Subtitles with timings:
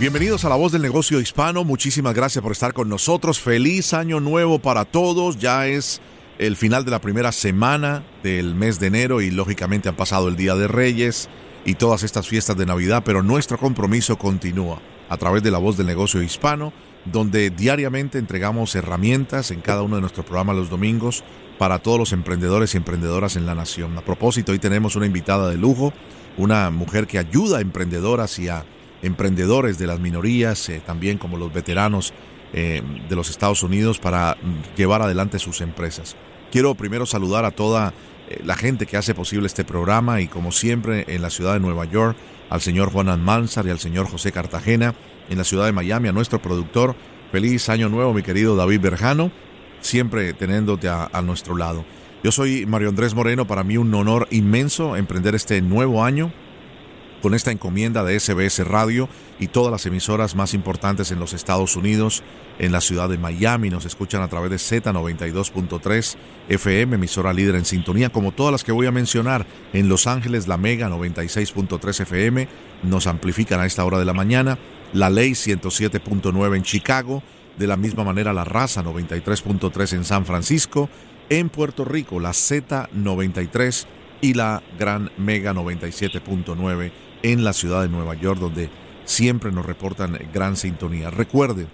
[0.00, 1.64] Bienvenidos a La Voz del Negocio Hispano.
[1.64, 3.40] Muchísimas gracias por estar con nosotros.
[3.40, 5.38] Feliz año nuevo para todos.
[5.38, 6.00] Ya es
[6.38, 10.36] el final de la primera semana del mes de enero y lógicamente han pasado el
[10.36, 11.28] Día de Reyes
[11.64, 15.76] y todas estas fiestas de Navidad, pero nuestro compromiso continúa a través de La Voz
[15.76, 16.72] del Negocio Hispano,
[17.04, 21.24] donde diariamente entregamos herramientas en cada uno de nuestros programas los domingos
[21.58, 23.98] para todos los emprendedores y emprendedoras en la nación.
[23.98, 25.92] A propósito, hoy tenemos una invitada de lujo,
[26.36, 28.64] una mujer que ayuda a emprendedoras y a
[29.02, 32.12] emprendedores de las minorías, eh, también como los veteranos
[32.52, 34.36] eh, de los Estados Unidos para
[34.76, 36.16] llevar adelante sus empresas.
[36.50, 37.92] Quiero primero saludar a toda
[38.28, 41.60] eh, la gente que hace posible este programa y como siempre en la ciudad de
[41.60, 42.16] Nueva York,
[42.50, 44.94] al señor Juan Almanzar y al señor José Cartagena,
[45.28, 46.96] en la ciudad de Miami, a nuestro productor.
[47.30, 49.30] Feliz año nuevo, mi querido David Berjano,
[49.82, 51.84] siempre teniéndote a nuestro lado.
[52.24, 56.32] Yo soy Mario Andrés Moreno, para mí un honor inmenso emprender este nuevo año
[57.22, 61.76] con esta encomienda de SBS Radio y todas las emisoras más importantes en los Estados
[61.76, 62.22] Unidos,
[62.58, 66.16] en la ciudad de Miami, nos escuchan a través de Z92.3
[66.48, 70.48] FM, emisora líder en sintonía, como todas las que voy a mencionar, en Los Ángeles,
[70.48, 72.48] la Mega 96.3 FM,
[72.82, 74.58] nos amplifican a esta hora de la mañana,
[74.92, 77.22] la Ley 107.9 en Chicago,
[77.58, 80.88] de la misma manera la Raza 93.3 en San Francisco,
[81.28, 83.86] en Puerto Rico, la Z93
[84.20, 88.70] y la Gran Mega 97.9 en la ciudad de Nueva York, donde
[89.04, 91.10] siempre nos reportan gran sintonía.
[91.10, 91.68] Recuerden,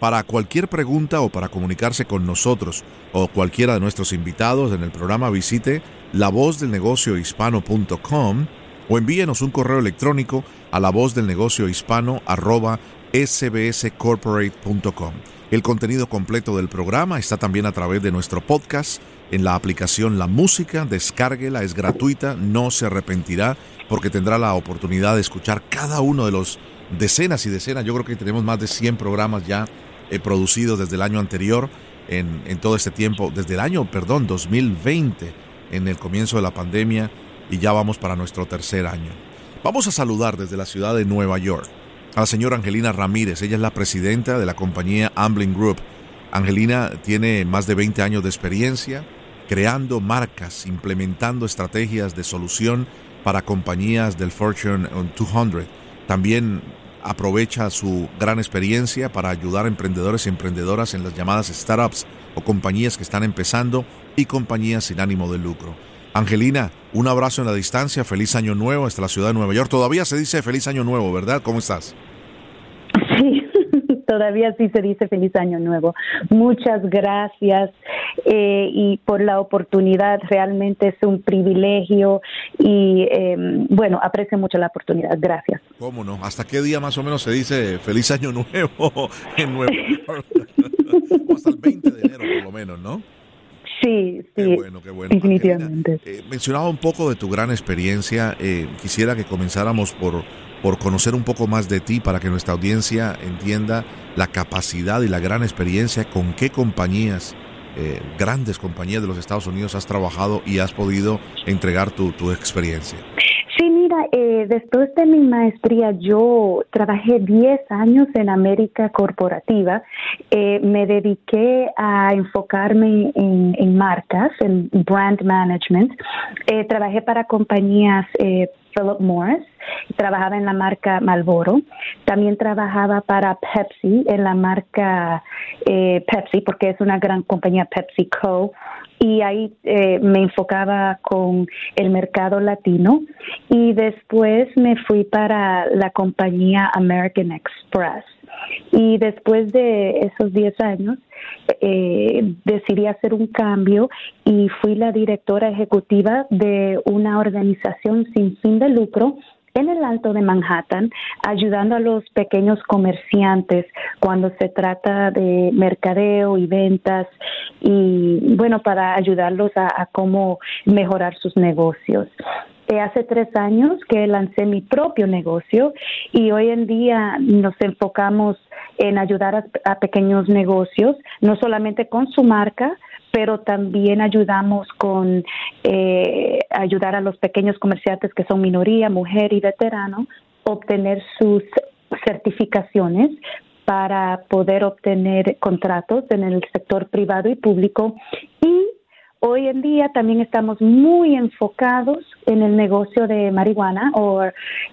[0.00, 4.90] para cualquier pregunta o para comunicarse con nosotros o cualquiera de nuestros invitados en el
[4.90, 5.82] programa, visite
[6.12, 8.46] lavozdelnegociohispano.com
[8.88, 12.78] o envíenos un correo electrónico a lavozdelnegociohispano arroba
[13.12, 15.12] sbscorporate.com.
[15.50, 20.18] El contenido completo del programa está también a través de nuestro podcast en la aplicación
[20.18, 23.56] La Música, descárguela, es gratuita, no se arrepentirá
[23.88, 26.58] porque tendrá la oportunidad de escuchar cada uno de los
[26.98, 29.66] decenas y decenas, yo creo que tenemos más de 100 programas ya
[30.10, 31.68] eh, producidos desde el año anterior,
[32.10, 35.34] en, todo este tiempo, desde el año, perdón, 2020,
[35.72, 37.10] en el comienzo de la pandemia,
[37.50, 39.10] y ya vamos para nuestro tercer año.
[39.62, 41.68] Vamos a saludar desde la ciudad de Nueva York
[42.14, 45.76] a la señora Angelina Ramírez, ella es la presidenta de la compañía Amblin Group.
[46.32, 49.04] Angelina tiene más de 20 años de experiencia,
[49.48, 52.86] creando marcas, implementando estrategias de solución
[53.24, 55.64] para compañías del Fortune 200.
[56.06, 56.62] También
[57.02, 62.42] aprovecha su gran experiencia para ayudar a emprendedores y emprendedoras en las llamadas startups o
[62.42, 63.84] compañías que están empezando
[64.16, 65.74] y compañías sin ánimo de lucro.
[66.12, 69.70] Angelina, un abrazo en la distancia, feliz año nuevo hasta la ciudad de Nueva York.
[69.70, 71.42] Todavía se dice feliz año nuevo, ¿verdad?
[71.42, 71.94] ¿Cómo estás?
[74.08, 75.94] Todavía sí se dice feliz año nuevo.
[76.30, 77.70] Muchas gracias
[78.24, 82.22] eh, y por la oportunidad, realmente es un privilegio
[82.58, 85.16] y em, bueno, aprecio mucho la oportunidad.
[85.18, 85.60] Gracias.
[85.78, 86.18] ¿Cómo no?
[86.22, 89.72] ¿Hasta qué día más o menos se dice feliz año nuevo en Nueva
[90.06, 90.26] York?
[91.34, 93.02] Hasta el 20 de enero por lo menos, ¿no?
[93.82, 94.26] Sí, sí.
[94.34, 95.14] Qué bueno, qué bueno.
[95.14, 96.00] Definitivamente.
[96.04, 98.36] Eh, mencionaba un poco de tu gran experiencia.
[98.40, 100.24] Eh, quisiera que comenzáramos por
[100.62, 103.84] por conocer un poco más de ti para que nuestra audiencia entienda
[104.16, 107.36] la capacidad y la gran experiencia con qué compañías,
[107.76, 112.32] eh, grandes compañías de los Estados Unidos has trabajado y has podido entregar tu, tu
[112.32, 112.98] experiencia.
[114.12, 119.82] Eh, después de mi maestría yo trabajé 10 años en América Corporativa.
[120.30, 125.92] Eh, me dediqué a enfocarme en, marcas, en brand management.
[126.46, 128.06] Eh, trabajé para compañías
[128.74, 129.44] Philip Morris,
[129.96, 131.60] trabajaba en la marca Malboro,
[132.04, 135.22] también trabajaba para Pepsi en la marca
[135.66, 138.52] eh, Pepsi porque es una gran compañía PepsiCo
[139.00, 143.02] y ahí eh, me enfocaba con el mercado latino.
[143.48, 148.04] Y después me fui para la compañía American Express
[148.72, 150.98] y después de esos 10 años
[151.60, 153.88] eh, decidí hacer un cambio
[154.24, 159.16] y fui la directora ejecutiva de una organización sin fin de lucro
[159.58, 160.90] en el Alto de Manhattan,
[161.26, 163.66] ayudando a los pequeños comerciantes
[164.00, 167.06] cuando se trata de mercadeo y ventas
[167.60, 172.08] y bueno, para ayudarlos a, cómo mejorar sus negocios.
[172.68, 175.72] Eh, hace tres años que lancé mi propio negocio
[176.12, 178.36] y hoy en día nos enfocamos
[178.76, 182.76] en ayudar a pequeños negocios, no solamente con su marca,
[183.10, 185.24] pero también ayudamos con
[185.64, 190.06] eh, ayudar a los pequeños comerciantes que son minoría, mujer y veterano,
[190.44, 191.42] obtener sus
[192.04, 193.10] certificaciones
[193.64, 197.96] para poder obtener contratos en el sector privado y público
[198.40, 198.67] y
[199.20, 204.22] Hoy en día también estamos muy enfocados en el negocio de marihuana o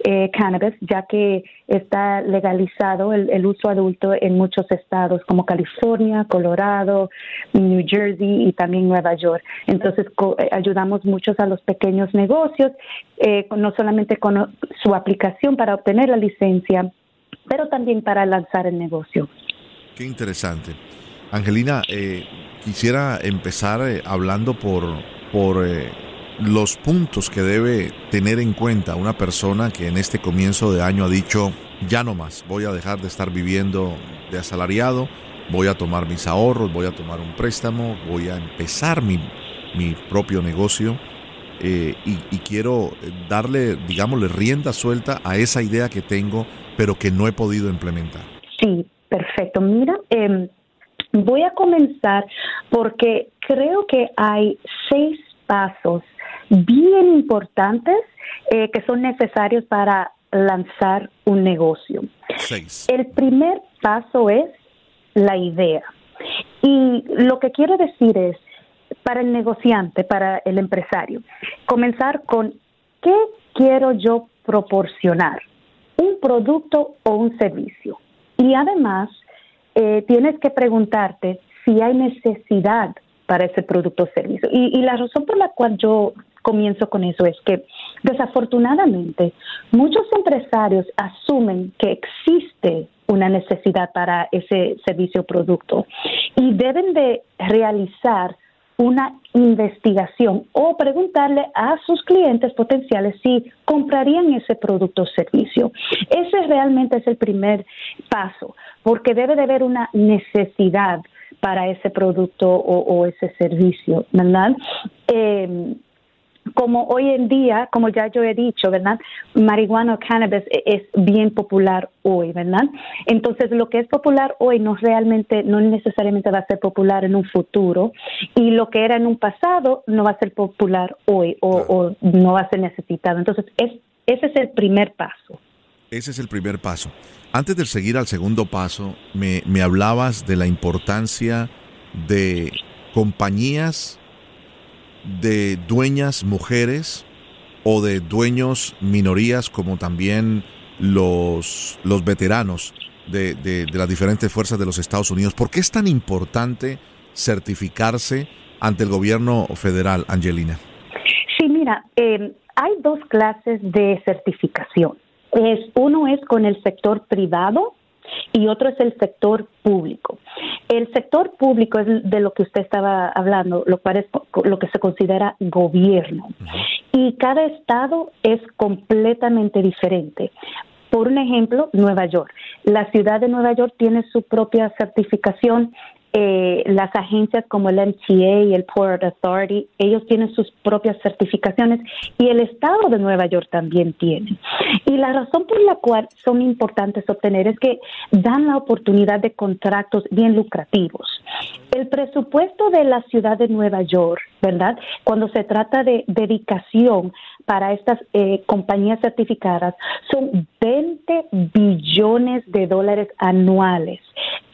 [0.04, 7.10] eh, cannabis, ya que está legalizado el, uso adulto en muchos estados como California, Colorado,
[7.54, 9.42] New Jersey y también Nueva York.
[9.66, 12.70] Entonces eh, ayudamos muchos a los pequeños negocios,
[13.16, 16.92] eh, no solamente con su aplicación para obtener la licencia,
[17.48, 19.28] pero también para lanzar el negocio.
[19.96, 20.70] Qué interesante.
[21.30, 22.24] Angelina, eh,
[22.64, 24.84] quisiera empezar eh, hablando por,
[25.32, 25.90] por eh,
[26.38, 31.04] los puntos que debe tener en cuenta una persona que en este comienzo de año
[31.04, 31.52] ha dicho,
[31.88, 33.96] ya no más, voy a dejar de estar viviendo
[34.30, 35.08] de asalariado,
[35.50, 39.18] voy a tomar mis ahorros, voy a tomar un préstamo, voy a empezar mi,
[39.76, 40.98] mi propio negocio
[41.60, 42.90] y, y, quiero
[43.30, 46.46] darle, digámosle, rienda suelta a esa idea que tengo,
[46.76, 48.22] pero que no he podido implementar.
[48.60, 49.62] Sí, perfecto.
[49.62, 50.50] Mira, eh,
[51.24, 52.26] Voy a comenzar
[52.70, 54.58] porque creo que hay
[54.90, 56.02] seis pasos
[56.50, 57.96] bien importantes
[58.50, 62.02] eh, que son necesarios para lanzar un negocio.
[62.88, 64.50] El primer paso es
[65.14, 65.82] la idea.
[66.62, 68.36] Y lo que quiero decir es,
[69.02, 71.22] para el negociante, para el empresario,
[71.66, 72.54] comenzar con
[73.02, 73.14] qué
[73.54, 75.40] quiero yo proporcionar,
[75.96, 77.98] un producto o un servicio.
[78.36, 79.08] Y además,
[79.76, 82.96] eh, tienes que preguntarte si hay necesidad
[83.26, 84.48] para ese producto o servicio.
[84.50, 87.64] Y, la razón por la cual yo comienzo con eso es que
[88.02, 89.32] desafortunadamente
[89.72, 95.86] muchos empresarios asumen que existe una necesidad para ese servicio o producto
[96.36, 98.36] y deben de realizar
[98.78, 105.72] una investigación o preguntarle a sus clientes potenciales si comprarían ese producto o servicio.
[106.10, 107.64] Ese realmente es el primer
[108.08, 111.00] paso, porque debe de haber una necesidad
[111.40, 114.56] para ese producto o, ese servicio, ¿verdad?
[115.08, 115.74] Eh,
[116.54, 118.98] como hoy en día, como ya yo he dicho, ¿verdad?
[119.34, 122.64] Marihuana o cannabis e-, es bien popular hoy, ¿verdad?
[123.06, 127.14] Entonces, lo que es popular hoy no realmente, no necesariamente va a ser popular en
[127.14, 127.92] un futuro
[128.34, 132.32] y lo que era en un pasado no va a ser popular hoy o, no
[132.32, 133.18] va a ser necesitado.
[133.18, 133.72] Entonces, es,
[134.06, 135.40] ese es el primer paso.
[135.90, 136.90] Ese es el primer paso.
[137.32, 141.48] Antes de seguir al segundo paso, me, me hablabas de la importancia
[142.08, 142.52] de
[142.92, 144.00] compañías
[145.20, 147.04] de dueñas mujeres
[147.64, 150.44] o de dueños minorías como también
[150.78, 152.74] los, los veteranos
[153.06, 155.34] de, de, las diferentes fuerzas de los Estados Unidos.
[155.34, 156.78] ¿Por qué es tan importante
[157.14, 158.28] certificarse
[158.60, 160.58] ante el gobierno federal, Angelina?
[161.38, 164.98] Sí, mira, eh, hay dos clases de certificación.
[165.32, 167.74] Es, uno es con el sector privado
[168.32, 170.18] y otro es el sector público.
[170.68, 174.06] El sector público es de lo que usted estaba hablando, lo cual es
[174.44, 176.28] lo que se considera gobierno.
[176.92, 180.30] Y cada estado es completamente diferente.
[180.90, 182.32] Por un ejemplo, Nueva York.
[182.64, 185.74] La ciudad de Nueva York tiene su propia certificación
[186.18, 191.80] eh, las agencias como el MTA y el Port Authority, ellos tienen sus propias certificaciones
[192.16, 194.38] y el Estado de Nueva York también tiene.
[194.86, 197.80] Y la razón por la cual son importantes obtener es que
[198.12, 201.06] dan la oportunidad de contratos bien lucrativos.
[201.76, 204.78] El presupuesto de la ciudad de Nueva York, ¿verdad?
[205.04, 207.12] Cuando se trata de dedicación
[207.44, 209.74] para estas eh, compañías certificadas,
[210.10, 214.00] son 20 billones de dólares anuales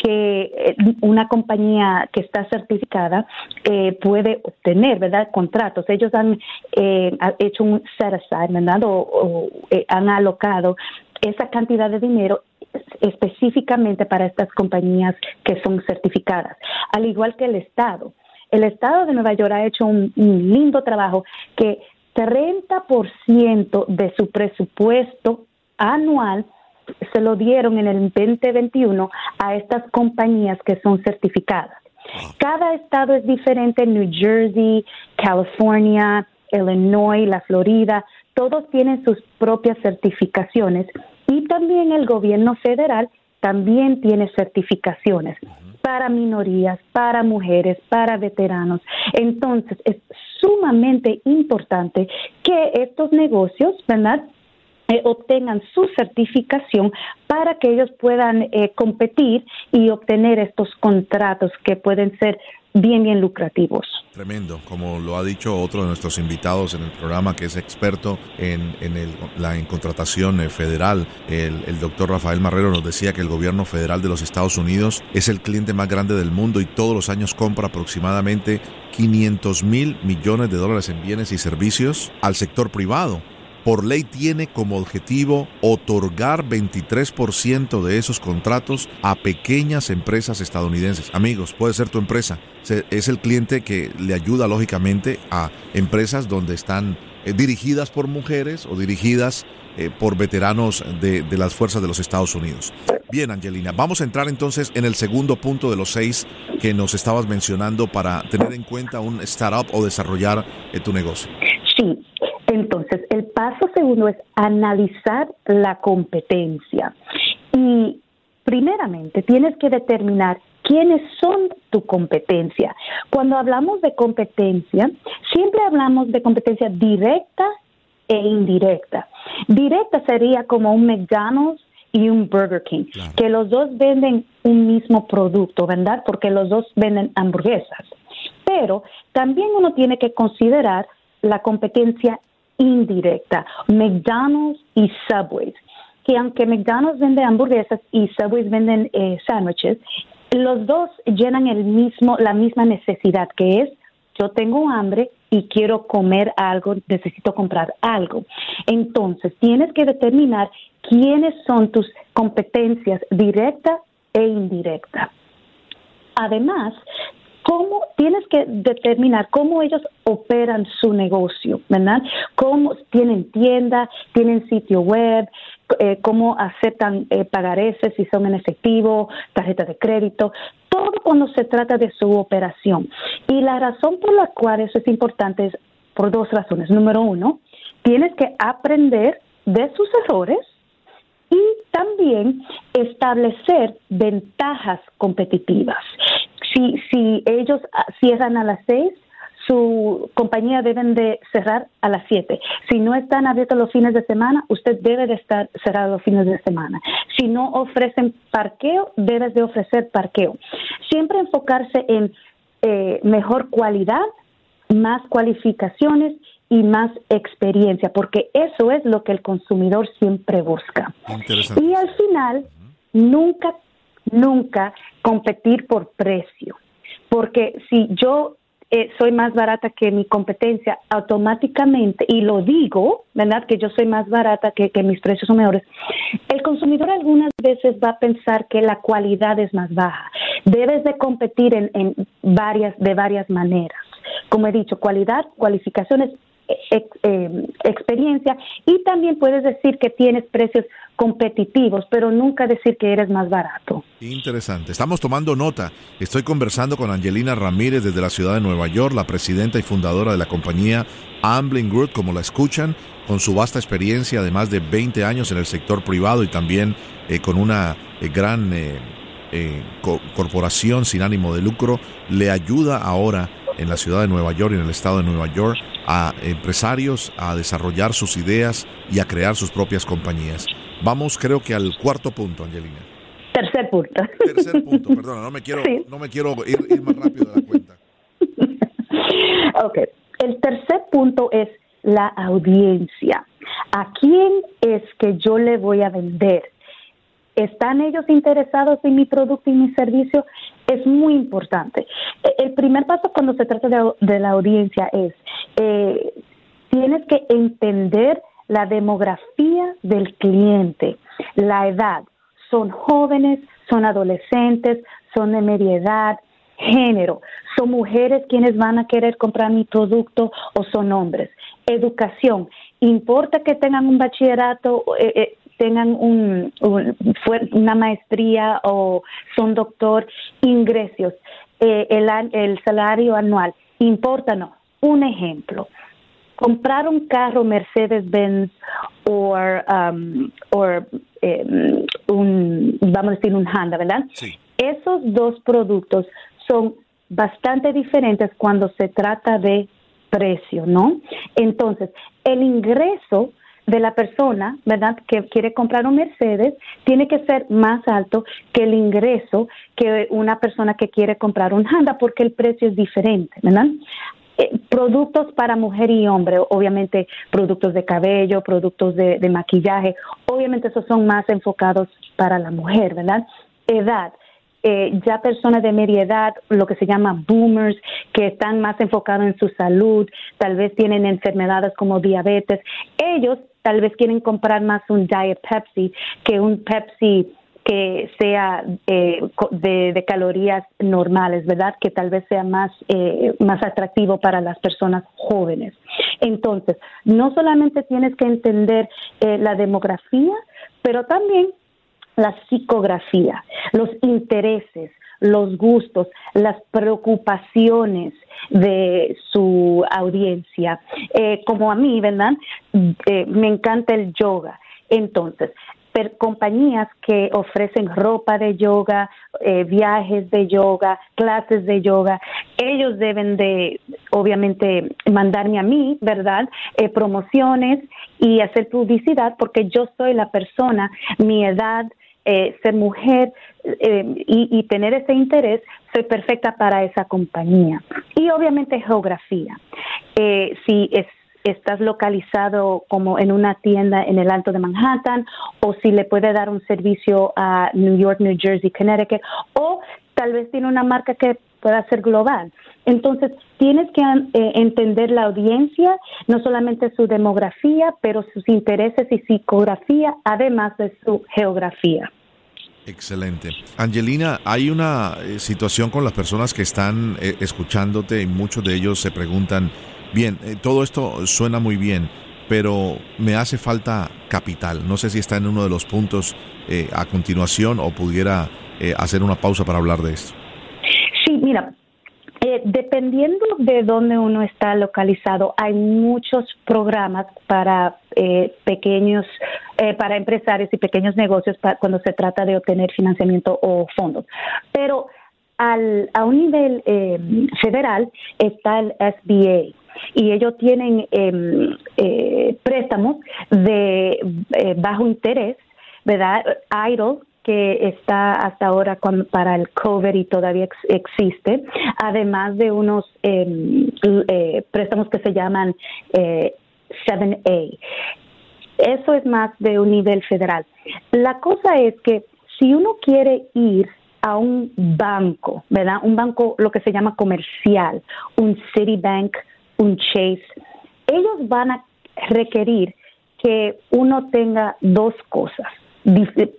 [0.02, 3.26] que eh, una compañía que está certificada
[3.64, 5.28] eh, puede obtener, ¿verdad?
[5.32, 5.84] Contratos.
[5.88, 6.38] Ellos han
[6.72, 8.80] eh, hecho un set aside, ¿verdad?
[8.84, 9.48] O,
[9.88, 10.76] han alocado
[11.20, 12.42] esa cantidad de dinero
[13.00, 16.56] específicamente para estas compañías que son certificadas,
[16.92, 18.12] al igual que el Estado.
[18.52, 21.24] El Estado de Nueva York ha hecho un, un lindo trabajo
[21.56, 21.80] que
[22.14, 25.46] 30% de su presupuesto
[25.78, 26.44] anual
[27.12, 31.72] se lo dieron en el 2021 a estas compañías que son certificadas.
[32.38, 34.84] Cada estado es diferente, New Jersey,
[35.16, 38.04] California, Illinois, la Florida,
[38.34, 40.86] todos tienen sus propias certificaciones
[41.26, 43.08] y también el gobierno federal
[43.40, 45.38] también tiene certificaciones
[45.82, 48.80] para minorías, para mujeres, para veteranos.
[49.12, 49.96] Entonces, es
[50.40, 52.08] sumamente importante
[52.42, 54.22] que estos negocios, ¿verdad?
[54.92, 56.92] Eh, obtengan su certificación
[57.26, 62.38] para que ellos puedan eh, competir y obtener estos contratos que pueden ser
[62.74, 63.86] bien, bien lucrativos.
[64.12, 68.18] Tremendo, como lo ha dicho otro de nuestros invitados en el programa, que es experto
[68.36, 68.74] en,
[69.38, 73.64] la en contratación eh, federal, el, el doctor Rafael Marrero nos decía que el gobierno
[73.64, 77.08] federal de los Estados Unidos es el cliente más grande del mundo y todos los
[77.08, 83.22] años compra aproximadamente 500 mil millones de dólares en bienes y servicios al sector privado
[83.64, 91.10] por ley tiene como objetivo otorgar 23% de esos contratos a pequeñas empresas estadounidenses.
[91.12, 92.38] Amigos, puede ser tu empresa.
[92.90, 98.66] Es el cliente que le ayuda lógicamente a empresas donde están eh, dirigidas por mujeres
[98.66, 99.46] o dirigidas
[99.78, 102.74] eh, por veteranos de, las fuerzas de los Estados Unidos.
[103.10, 106.26] Bien, Angelina, vamos a entrar entonces en el segundo punto de los seis
[106.60, 111.30] que nos estabas mencionando para tener en cuenta un startup o desarrollar eh, tu negocio.
[111.74, 111.98] Sí,
[113.42, 116.94] paso segundo es analizar la competencia.
[117.52, 118.00] Y
[118.44, 122.76] primeramente, tienes que determinar quiénes son tu competencia.
[123.10, 124.88] Cuando hablamos de competencia,
[125.32, 127.44] siempre hablamos de competencia directa
[128.06, 129.08] e indirecta.
[129.48, 132.84] Directa sería como un McDonald's y un Burger King,
[133.16, 136.04] que los dos venden un mismo producto, ¿verdad?
[136.06, 137.86] Porque los dos venden hamburguesas.
[138.44, 140.86] Pero también uno tiene que considerar
[141.22, 142.20] la competencia
[142.62, 145.54] indirecta, McDonald's y Subway,
[146.04, 149.78] que aunque McDonald's vende hamburguesas y Subway venden eh, sándwiches,
[150.32, 153.70] los dos llenan el mismo, la misma necesidad, que es
[154.18, 158.24] yo tengo hambre y quiero comer algo, necesito comprar algo.
[158.66, 160.50] Entonces, tienes que determinar
[160.82, 163.78] quiénes son tus competencias directa
[164.12, 165.10] e indirecta.
[166.14, 166.74] Además,
[167.52, 172.02] cómo tienes que determinar cómo ellos operan su negocio, ¿verdad?
[172.34, 175.28] Cómo tienen tienda, tienen sitio web,
[175.78, 180.32] eh, cómo aceptan eh, ese si son en efectivo, tarjeta de crédito,
[180.70, 182.88] todo cuando se trata de su operación.
[183.28, 185.56] Y la razón por la cual eso es importante es
[185.92, 186.70] por dos razones.
[186.70, 187.40] Número uno,
[187.82, 190.38] tienes que aprender de sus errores
[191.28, 191.40] y
[191.70, 195.84] también establecer ventajas competitivas
[196.54, 198.92] si, si ellos ah, cierran a las seis,
[199.46, 202.40] su compañía deben de cerrar a las siete.
[202.70, 206.26] Si no están abiertos los fines de semana, usted debe de estar cerrado los fines
[206.26, 206.80] de semana.
[207.18, 210.36] Si no ofrecen parqueo, debes de ofrecer parqueo.
[210.90, 212.12] Siempre enfocarse en
[212.62, 214.04] eh, mejor cualidad,
[214.68, 216.14] más cualificaciones
[216.48, 220.94] y más experiencia, porque eso es lo que el consumidor siempre busca.
[221.60, 222.46] Y al final,
[222.92, 223.54] nunca
[224.12, 226.56] nunca competir por precio,
[227.08, 228.36] porque si yo
[228.70, 233.44] eh, soy más barata que mi competencia, automáticamente, y lo digo, ¿verdad?
[233.46, 235.62] Que yo soy más barata, que, que mis precios son mejores,
[236.28, 240.10] el consumidor algunas veces va a pensar que la cualidad es más baja.
[240.46, 243.78] Debes de competir en, en varias, de varias maneras.
[244.30, 246.10] Como he dicho, cualidad, cualificaciones
[246.72, 250.64] eh, experiencia y también puedes decir que tienes precios
[250.96, 253.84] competitivos, pero nunca decir que eres más barato.
[254.00, 254.72] Interesante.
[254.72, 255.70] Estamos tomando nota.
[256.00, 260.12] Estoy conversando con Angelina Ramírez desde la ciudad de Nueva York, la presidenta y fundadora
[260.12, 260.86] de la compañía
[261.22, 262.74] Ambling Group, como la escuchan,
[263.06, 266.74] con su vasta experiencia de más de 20 años en el sector privado y también
[267.08, 268.50] eh, con una eh, gran
[270.14, 274.56] corporación sin ánimo de lucro, le ayuda ahora en la ciudad de Nueva York y
[274.56, 279.36] en el estado de Nueva York a empresarios a desarrollar sus ideas y a crear
[279.36, 280.46] sus propias compañías.
[280.84, 282.78] Vamos, creo que al cuarto punto, Angelina.
[283.32, 284.02] Tercer punto.
[284.18, 287.74] Tercer punto, perdona, no me quiero, no me quiero ir, más rápido de la cuenta.
[289.64, 289.78] ok,
[290.18, 291.48] el tercer punto es
[291.82, 293.26] la audiencia.
[293.72, 296.42] ¿A quién es que yo le voy a vender?
[297.36, 300.26] ¿Están ellos interesados en mi producto y mi servicio?
[300.66, 301.86] Es muy importante.
[302.38, 303.68] El primer paso cuando se trata
[304.00, 305.14] de, la audiencia es,
[305.56, 306.14] eh,
[306.70, 310.96] tienes que entender la demografía del cliente,
[311.34, 312.04] la edad.
[312.50, 316.20] Son jóvenes, son adolescentes, son de media edad,
[316.58, 317.20] género.
[317.56, 321.30] Son mujeres quienes van a querer comprar mi producto o son hombres.
[321.66, 322.48] Educación.
[322.80, 326.52] Importa que tengan un bachillerato, eh, eh, tengan un,
[327.52, 329.02] una maestría o
[329.36, 330.06] son doctor,
[330.40, 331.14] ingresos,
[331.60, 334.56] eh, el, el salario anual, importa no.
[334.80, 335.68] Un ejemplo,
[336.34, 338.50] comprar un carro Mercedes-Benz
[339.08, 340.30] o um,
[341.20, 344.04] em, un, vamos a decir, un Honda, ¿verdad?
[344.14, 344.36] Sí.
[344.58, 346.06] Esos dos productos
[346.48, 346.74] son
[347.08, 349.68] bastante diferentes cuando se trata de
[350.10, 351.00] precio, ¿no?
[351.36, 351.90] Entonces,
[352.24, 353.32] el ingreso
[353.66, 356.54] de la persona, ¿verdad?, que quiere comprar un Mercedes,
[356.84, 361.66] tiene que ser más alto que el ingreso que una persona que quiere comprar un
[361.66, 363.66] Honda, porque el precio es diferente, ¿verdad?
[364.38, 369.94] Eh, productos para mujer y hombre, obviamente productos de cabello, productos de, de maquillaje,
[370.26, 373.26] obviamente esos son más enfocados para la mujer, ¿verdad?
[373.66, 374.12] Edad,
[374.62, 377.76] eh, ya personas de media edad, lo que se llama boomers,
[378.12, 382.60] que están más enfocados en su salud, tal vez tienen enfermedades como diabetes,
[382.96, 385.92] ellos tal vez quieren comprar más un Diet Pepsi
[386.24, 387.32] que un Pepsi
[387.64, 389.20] que sea eh,
[389.52, 391.76] de, calorías normales, ¿verdad?
[391.80, 395.72] Que tal vez sea más, eh, más atractivo para las personas jóvenes.
[396.20, 398.88] Entonces, no solamente tienes que entender
[399.20, 400.34] la demografía,
[400.82, 401.52] pero también
[402.16, 404.90] la psicografía, los intereses,
[405.20, 408.12] los gustos, las preocupaciones
[408.50, 410.80] de su audiencia.
[411.14, 412.32] Eh, como a mí, ¿verdad?
[413.06, 414.58] Eh, me encanta el yoga.
[414.88, 415.52] Entonces,
[416.18, 422.20] compañías que ofrecen ropa de yoga, eh, viajes de yoga, clases de yoga,
[422.56, 423.80] ellos deben de,
[424.10, 426.48] obviamente, mandarme a mí, ¿verdad?
[426.94, 427.84] promociones
[428.18, 431.86] y hacer publicidad porque yo soy la persona, mi edad,
[432.24, 433.32] eh, ser mujer
[433.64, 435.60] eh, y, tener ese interés,
[435.92, 437.82] soy perfecta para esa compañía.
[438.14, 439.58] Y obviamente geografía.
[440.14, 440.88] Eh, si
[441.44, 445.26] estás localizado como en una tienda en el Alto de Manhattan
[445.60, 449.20] o si le puede dar un servicio a New York, New Jersey, Connecticut
[449.54, 449.80] o
[450.14, 452.52] tal vez tiene una marca que pueda ser global.
[452.84, 454.02] Entonces, tienes que
[454.34, 455.96] entender la audiencia,
[456.26, 462.10] no solamente su demografía, pero sus intereses y psicografía, además de su geografía.
[462.84, 463.50] Excelente.
[463.76, 468.74] Angelina, hay una eh, situación con las personas que están eh, escuchándote y muchos de
[468.74, 469.70] ellos se preguntan,
[470.12, 472.08] bien, eh, todo esto suena muy bien,
[472.48, 474.86] pero me hace falta capital.
[474.86, 476.36] No sé si está en uno de los puntos
[476.94, 478.48] a continuación o pudiera
[478.96, 480.32] hacer una pausa para hablar de esto.
[481.26, 481.74] Sí, mira,
[482.44, 489.24] eh, dependiendo de dónde uno está localizado, hay muchos programas para eh, pequeños,
[489.78, 494.24] eh, para empresarios y pequeños negocios cuando se trata de obtener financiamiento o fondos.
[494.72, 495.06] Pero
[495.56, 496.82] al, a un nivel
[497.62, 498.10] federal
[498.40, 499.78] está el SBA
[500.14, 501.76] y ellos tienen em,
[502.62, 503.16] préstamos
[503.50, 504.18] de
[504.76, 505.56] bajo interés,
[506.04, 506.44] ¿verdad?
[506.88, 508.98] IDLE que está hasta ahora
[509.30, 511.64] para el COVID y todavía existe,
[512.02, 513.88] además de unos em,
[514.28, 515.74] eh, préstamos que se llaman
[516.12, 516.54] eh,
[517.06, 517.78] 7A.
[518.78, 520.64] Eso es más de un nivel federal.
[521.10, 522.24] La cosa es que
[522.58, 523.88] si uno quiere ir
[524.22, 525.96] a un banco, ¿verdad?
[526.02, 528.02] Un banco, lo que se llama comercial,
[528.36, 529.36] un Citibank,
[529.82, 530.44] un Chase,
[531.06, 531.84] ellos van a
[532.28, 532.94] requerir
[533.42, 535.66] que uno tenga dos cosas,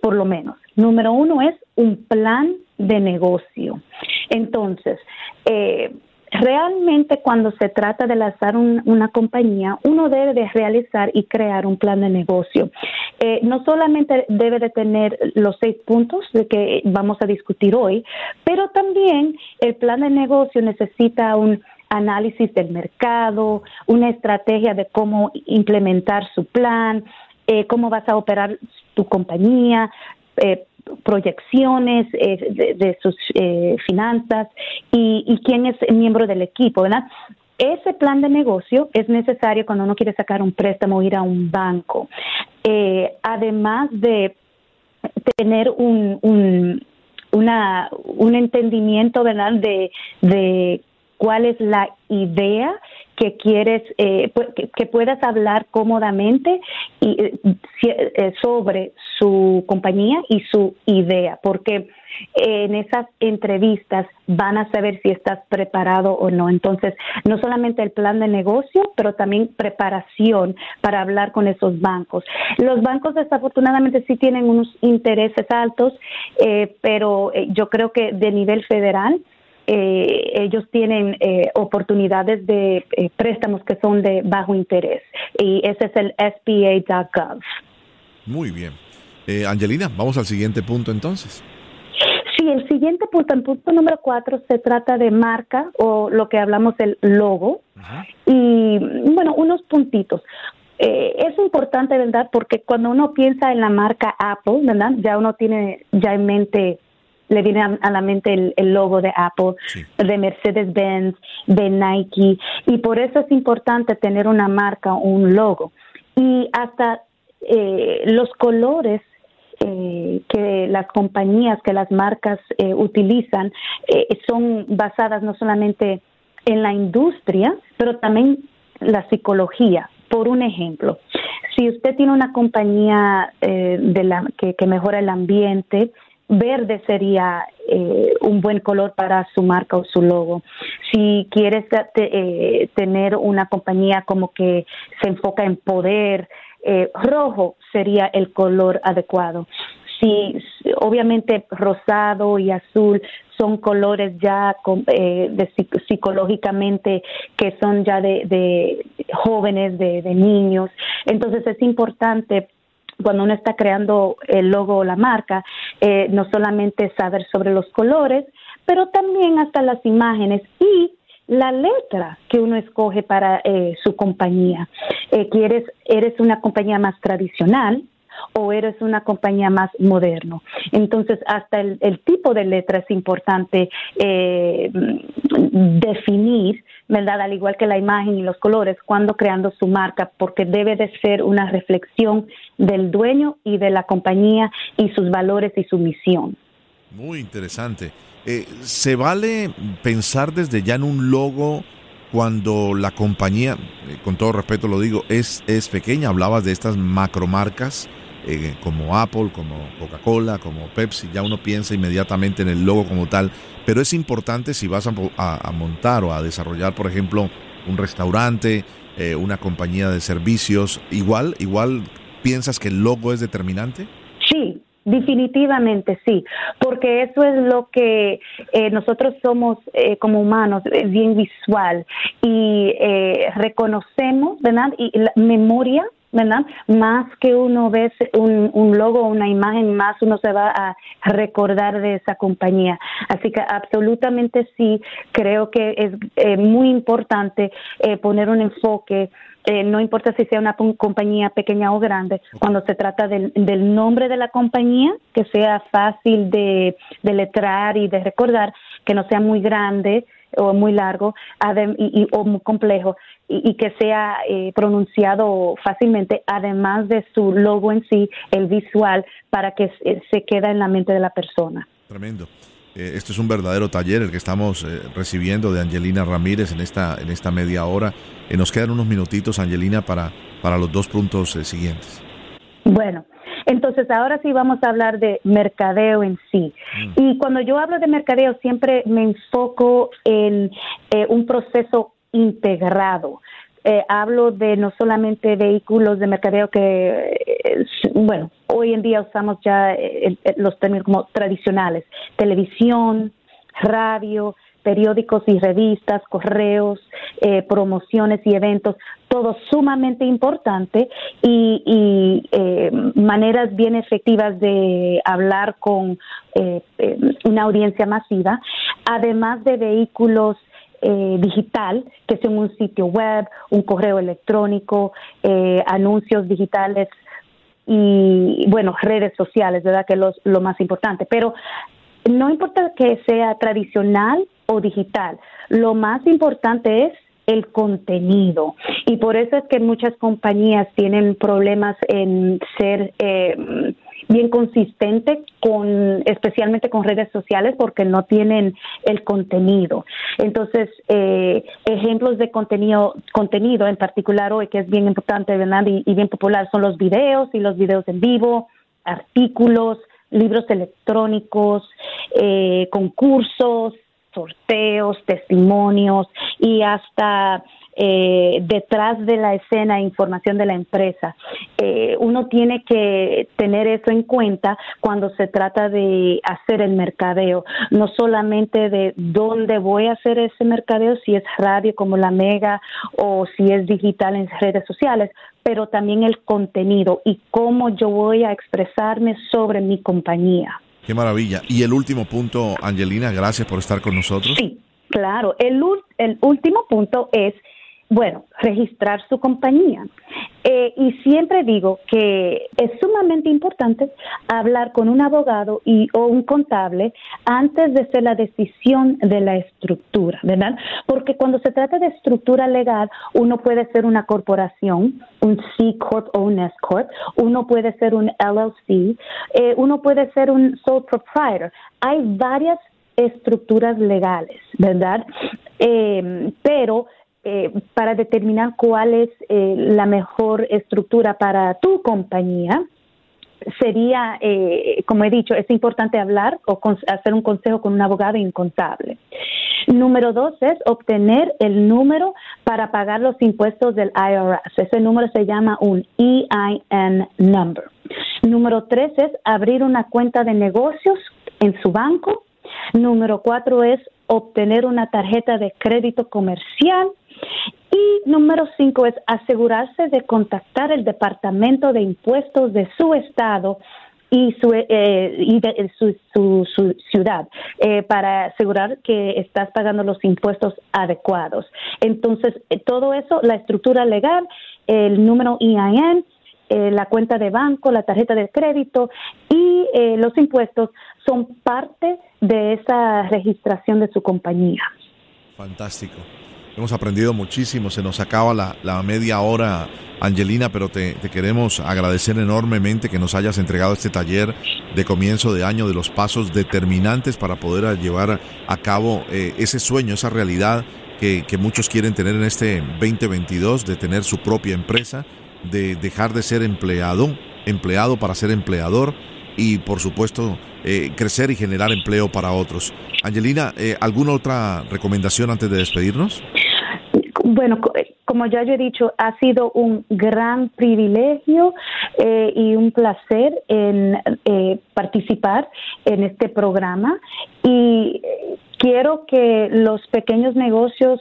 [0.02, 0.56] por lo menos.
[0.76, 3.80] Número uno es un plan de negocio.
[4.28, 4.98] Entonces,
[5.46, 5.94] eh,
[6.30, 11.78] realmente cuando se trata de lanzar una compañía, uno debe de realizar y crear un
[11.78, 12.70] plan de negocio.
[13.20, 18.04] Eh, no solamente debe de tener los seis puntos de que vamos a discutir hoy,
[18.42, 25.30] pero también el plan de negocio necesita un análisis del mercado, una estrategia de cómo
[25.46, 27.04] implementar su plan,
[27.46, 28.58] eh, cómo vas a operar
[28.94, 29.90] tu compañía,
[30.36, 30.66] eh,
[31.02, 34.48] proyecciones eh, de, sus eh, finanzas
[34.92, 36.84] y, quién es miembro del equipo.
[37.56, 41.22] Ese plan de negocio es necesario cuando uno quiere sacar un préstamo o ir a
[41.22, 42.08] un banco.
[43.22, 44.36] además de
[45.36, 46.84] tener un, un,
[47.32, 50.82] una, un entendimiento, ¿verdad?, de, de
[51.18, 52.74] cuál es la idea
[53.16, 54.32] que quieres, eh,
[54.76, 56.60] que, puedas hablar cómodamente
[57.00, 57.40] y, eh,
[57.82, 61.88] eh, sobre su compañía y su idea, porque
[62.34, 66.48] en esas entrevistas van a saber si estás preparado o no.
[66.48, 72.24] Entonces, no solamente el plan de negocio, pero también preparación para hablar con esos bancos.
[72.58, 75.92] Los bancos desafortunadamente sí tienen unos intereses altos,
[76.80, 79.20] pero yo creo que de nivel federal,
[79.66, 85.02] eh, ellos tienen eh, oportunidades de eh, préstamos que son de bajo interés
[85.38, 87.40] y ese es el SBA.gov.
[88.26, 88.72] Muy bien.
[89.48, 91.42] Angelina, vamos al siguiente punto entonces.
[92.36, 96.38] Sí, el siguiente punto, en punto número cuatro, se trata de marca o lo que
[96.38, 97.62] hablamos del logo.
[98.26, 100.22] Y bueno, unos puntitos.
[100.78, 102.28] Eh, es importante, ¿verdad?
[102.32, 104.90] Porque cuando uno piensa en la marca Apple, ¿verdad?
[104.98, 106.80] Ya uno tiene ya en mente,
[107.28, 109.54] le viene a, la mente el, logo de Apple,
[109.98, 115.72] de Mercedes-Benz, de Nike, y por eso es importante tener una marca, un logo.
[116.16, 117.02] Y hasta
[117.40, 119.00] eh, los colores
[119.60, 123.52] eh, que las compañías, que las marcas utilizan,
[124.26, 126.02] son basadas no solamente
[126.44, 128.38] en la industria, pero también
[128.80, 129.88] la psicología.
[130.08, 130.98] Por un ejemplo,
[131.56, 135.92] si usted tiene una compañía eh, de la, que, mejora el ambiente,
[136.28, 140.42] verde sería eh, un buen color para su marca o su logo.
[140.92, 144.66] Si quieres eh, tener una compañía como que
[145.02, 146.28] se enfoca en poder,
[146.94, 149.46] rojo sería el color adecuado.
[150.00, 150.38] Si
[150.80, 153.02] obviamente rosado y azul
[153.38, 154.56] son colores ya
[154.86, 155.52] eh, de,
[155.88, 157.02] psicológicamente
[157.36, 160.70] que son ya de, jóvenes, de, niños.
[161.06, 162.48] Entonces es importante
[163.04, 165.44] cuando uno está creando el logo o la marca,
[165.80, 168.24] eh, no solamente saber sobre los colores,
[168.66, 170.92] pero también hasta las imágenes y
[171.28, 174.68] la letra que uno escoge para eh, su compañía.
[175.30, 177.84] ¿quieres, eres una compañía más tradicional,
[178.32, 180.42] o eres una compañía más moderno.
[180.72, 187.20] Entonces, hasta el, tipo de letra es importante eh, definir, ¿verdad?
[187.20, 190.90] Al igual que la imagen y los colores, cuando creando su marca, porque debe de
[191.00, 192.26] ser una reflexión
[192.58, 196.36] del dueño y de la compañía y sus valores y su misión.
[196.90, 197.92] Muy interesante.
[198.26, 201.62] Eh, ¿Se vale pensar desde ya en un logo
[202.12, 203.56] cuando la compañía,
[203.88, 206.08] eh, con todo respeto lo digo, es, es pequeña?
[206.08, 207.88] Hablabas de estas macromarcas.
[208.26, 213.06] Eh, como Apple, como Coca-Cola, como Pepsi, ya uno piensa inmediatamente en el logo como
[213.06, 213.30] tal,
[213.66, 217.28] pero es importante si vas a, montar o a desarrollar, por ejemplo,
[217.68, 218.64] un restaurante,
[218.96, 221.82] eh, una compañía de servicios, igual, igual
[222.22, 223.86] piensas que el logo es determinante.
[224.30, 226.26] Sí, Definitivamente sí,
[226.58, 228.20] porque eso es lo que
[228.52, 229.56] eh, nosotros somos
[229.98, 231.86] como humanos, bien visual
[232.20, 232.74] y
[233.34, 234.74] reconocemos, ¿verdad?
[234.76, 236.46] Y la memoria ¿verdad?
[236.68, 241.80] Más que uno ve un, un logo, una imagen, más uno se va a recordar
[241.80, 242.78] de esa compañía.
[243.08, 247.50] Así que absolutamente sí, creo que es eh, muy importante
[247.80, 249.10] eh, poner un enfoque.
[249.46, 253.74] Eh, no importa si sea una compañía pequeña o grande, cuando se trata del, del
[253.74, 259.06] nombre de la compañía, que sea fácil de, de letrar y de recordar, que no
[259.08, 261.14] sea muy grande, o muy largo
[261.78, 262.96] y, o muy complejo
[263.28, 269.52] y, que sea eh, pronunciado fácilmente, además de su logo en sí, el visual, para
[269.52, 269.70] que
[270.10, 271.66] se, quede en la mente de la persona.
[271.88, 272.26] Tremendo.
[272.74, 276.60] Eh, esto es un verdadero taller el que estamos eh, recibiendo de Angelina Ramírez en
[276.60, 277.92] esta, en esta media hora.
[278.36, 282.02] nos quedan unos minutitos, Angelina, para, para los dos puntos siguientes.
[282.64, 283.04] Bueno,
[283.46, 286.52] entonces, ahora sí vamos a hablar de mercadeo en sí.
[286.78, 287.02] Mm.
[287.02, 290.50] Y cuando yo hablo de mercadeo, siempre me enfoco en
[290.90, 293.20] eh, un proceso integrado.
[293.64, 299.38] Eh, hablo de no solamente vehículos de mercadeo que, eh, bueno, hoy en día usamos
[299.42, 299.74] ya
[300.36, 301.84] los términos como tradicionales,
[302.16, 303.12] televisión,
[303.62, 306.80] radio, periódicos y revistas, correos,
[307.20, 308.74] eh, promociones y eventos,
[309.06, 310.88] todo sumamente importante
[311.22, 315.98] y, eh, maneras bien efectivas de hablar con
[316.34, 316.62] eh,
[317.24, 318.40] una audiencia masiva,
[318.84, 320.36] además de vehículos
[321.18, 324.92] digital, que son un sitio web, un correo electrónico,
[325.64, 326.88] anuncios digitales
[327.66, 329.86] y, bueno, redes sociales, ¿verdad?
[329.86, 331.06] Que es lo más importante.
[331.06, 331.32] Pero
[332.10, 336.92] no importa que sea tradicional o digital, lo más importante es
[337.26, 338.54] el contenido.
[338.86, 343.74] Y por eso es que muchas compañías tienen problemas en ser eh,
[344.08, 348.54] bien consistente con especialmente con redes sociales porque no tienen
[348.84, 349.86] el contenido.
[350.18, 355.64] Entonces eh, ejemplos de contenido contenido en particular hoy que es bien importante ¿verdad?
[355.66, 358.48] Y, y bien popular son los videos y los videos en vivo
[358.84, 359.78] artículos
[360.10, 361.68] libros electrónicos,
[362.14, 363.74] eh, concursos,
[364.14, 366.06] sorteos, testimonios
[366.38, 367.42] y hasta
[367.76, 371.16] eh, detrás de la escena información de la empresa.
[371.58, 377.44] Eh, uno tiene que tener eso en cuenta cuando se trata de hacer el mercadeo,
[377.70, 382.60] no solamente de dónde voy a hacer ese mercadeo, si es radio como la Mega
[382.96, 385.10] o si es digital en redes sociales,
[385.42, 390.60] pero también el contenido y cómo yo voy a expresarme sobre mi compañía.
[390.86, 391.42] Qué maravilla.
[391.48, 394.36] Y el último punto, Angelina, gracias por estar con nosotros.
[394.38, 395.34] Sí, claro.
[395.38, 395.60] El,
[395.98, 397.34] el último punto es
[397.88, 399.86] bueno, registrar su compañía.
[400.42, 403.90] Eh, y siempre digo que es sumamente importante
[404.28, 406.92] hablar con un abogado y o un contable
[407.24, 410.56] antes de hacer la decisión de la estructura, ¿verdad?
[410.86, 416.14] Porque cuando se trata de estructura legal, uno puede ser una corporación, un C corp
[416.14, 418.98] o un S corp, uno puede ser un LLC,
[419.34, 421.52] eh, uno puede ser un sole proprietor.
[421.80, 422.58] Hay varias
[422.96, 425.06] estructuras legales, ¿verdad?
[425.58, 426.86] Eh, pero
[427.24, 432.64] eh, para determinar cuál es eh, la mejor estructura para tu compañía,
[433.60, 438.16] sería, eh, como he dicho, es importante hablar o hacer un consejo con un abogado
[438.16, 438.98] y un contable.
[439.66, 444.52] Número dos es obtener el número para pagar los impuestos del IRS.
[444.56, 447.64] Ese número se llama un EIN number.
[448.22, 450.98] Número tres es abrir una cuenta de negocios
[451.40, 452.24] en su banco.
[452.74, 456.88] Número cuatro es obtener una tarjeta de crédito comercial.
[457.70, 463.58] Y número cinco es asegurarse de contactar el Departamento de Impuestos de su estado
[464.14, 467.26] y su, eh, y de, su, su, ciudad
[467.58, 471.46] eh, para asegurar que estás pagando los impuestos adecuados.
[471.80, 474.28] Entonces, eh, todo eso, la estructura legal,
[474.68, 475.36] el número
[476.48, 478.90] EIN, la cuenta de banco, la tarjeta de crédito
[479.28, 480.70] y los impuestos
[481.04, 484.62] son parte de esa registración de su compañía.
[485.36, 485.96] Fantástico.
[486.56, 489.66] Hemos aprendido muchísimo, se nos acaba la, media hora,
[490.00, 494.32] Angelina, pero te, queremos agradecer enormemente que nos hayas entregado este taller
[494.76, 499.58] de comienzo de año de los pasos determinantes para poder llevar a cabo eh, ese
[499.58, 500.64] sueño, esa realidad
[501.00, 505.04] que, que muchos quieren tener en este 2022, de tener su propia empresa,
[505.50, 508.94] de dejar de ser empleado, empleado para ser empleador
[509.36, 512.72] y por supuesto eh, crecer y generar empleo para otros.
[513.02, 516.22] Angelina, eh, ¿alguna otra recomendación antes de despedirnos?
[517.24, 517.58] Bueno,
[518.04, 521.54] como ya yo he dicho, ha sido un gran privilegio
[521.98, 523.98] eh, y un placer en
[524.74, 525.48] participar
[525.86, 527.00] en este programa
[527.42, 528.02] y
[528.58, 531.00] quiero que los pequeños negocios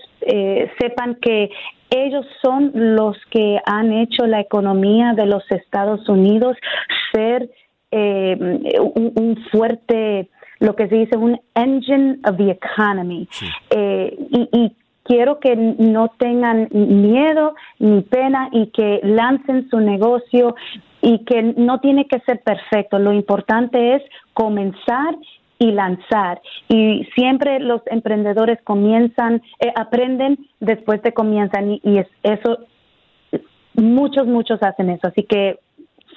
[0.80, 1.50] sepan que
[1.90, 6.58] ellos son los que han hecho la economía de los Estados Unidos
[7.14, 7.50] ser
[7.92, 8.36] eh,
[8.80, 10.28] un, fuerte,
[10.60, 13.28] lo que se dice, un engine of the economy.
[13.70, 14.18] Eh,
[14.52, 20.56] y, quiero que no tengan miedo ni pena y que lancen su negocio
[21.02, 23.00] y que no tiene que ser perfecto.
[23.00, 24.02] Lo importante es
[24.34, 25.16] comenzar
[25.60, 26.42] y lanzar.
[26.70, 32.60] Y siempre los emprendedores comienzan, eh, aprenden después de comienzan y, es, eso,
[33.76, 35.08] muchos, muchos hacen eso.
[35.08, 35.60] Así que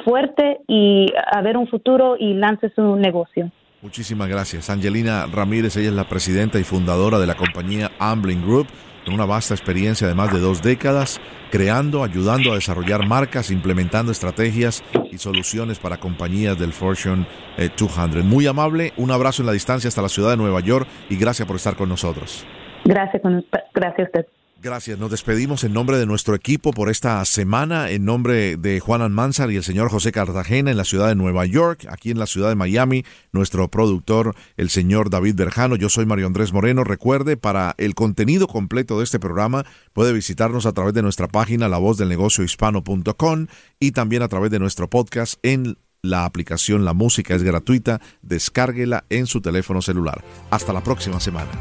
[0.05, 3.51] fuerte y a ver un futuro y lance su negocio.
[3.87, 4.69] Muchísimas gracias.
[4.69, 8.67] Angelina Ramírez, ella es la presidenta y fundadora de la compañía Ambling Group,
[9.05, 11.21] con una vasta experiencia de más de dos décadas,
[11.53, 18.17] creando, ayudando a desarrollar marcas, implementando estrategias y soluciones para compañías del Fortune 200.
[18.17, 21.17] Eh, Muy amable, un abrazo en la distancia hasta la ciudad de Nueva York y
[21.17, 22.45] gracias por estar con nosotros.
[22.85, 23.23] Gracias,
[23.73, 24.27] gracias a usted.
[24.67, 24.99] Gracias.
[24.99, 29.53] Nos despedimos en nombre de nuestro equipo por esta semana, en nombre de Juan Almanzar
[29.53, 32.49] y el señor José Cartagena en la ciudad de Nueva York, aquí en la ciudad
[32.49, 35.77] de Miami, nuestro productor, el señor David Berjano.
[35.77, 36.83] Yo soy Mario Andrés Moreno.
[36.83, 41.69] Recuerde, para el contenido completo de este programa, puede visitarnos a través de nuestra página
[41.69, 43.47] lavozdelnegociohispano.com
[43.79, 48.01] y también a través de nuestro podcast en la aplicación La Música es gratuita.
[48.21, 50.25] Descárguela en su teléfono celular.
[50.51, 51.53] Hasta la próxima semana.